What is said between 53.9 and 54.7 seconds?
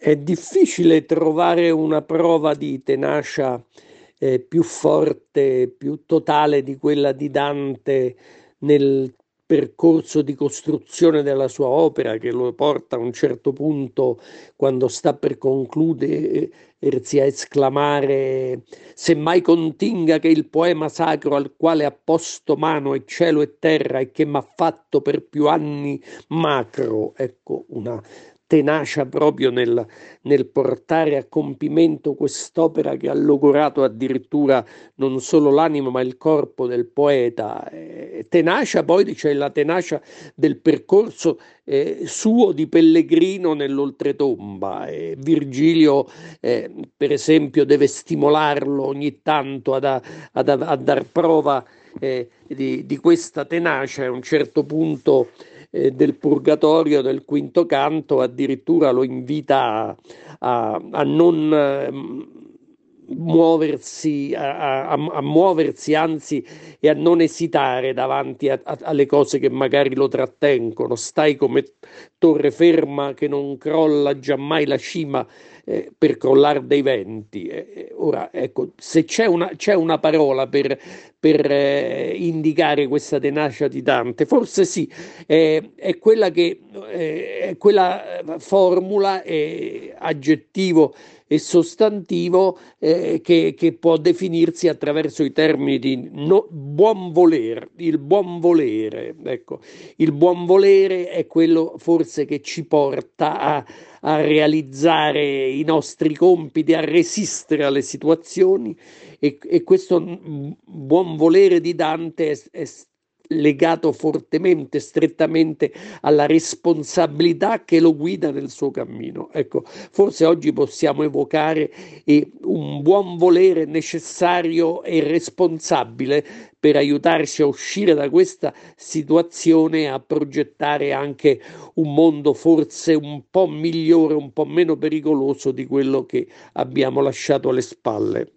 A un certo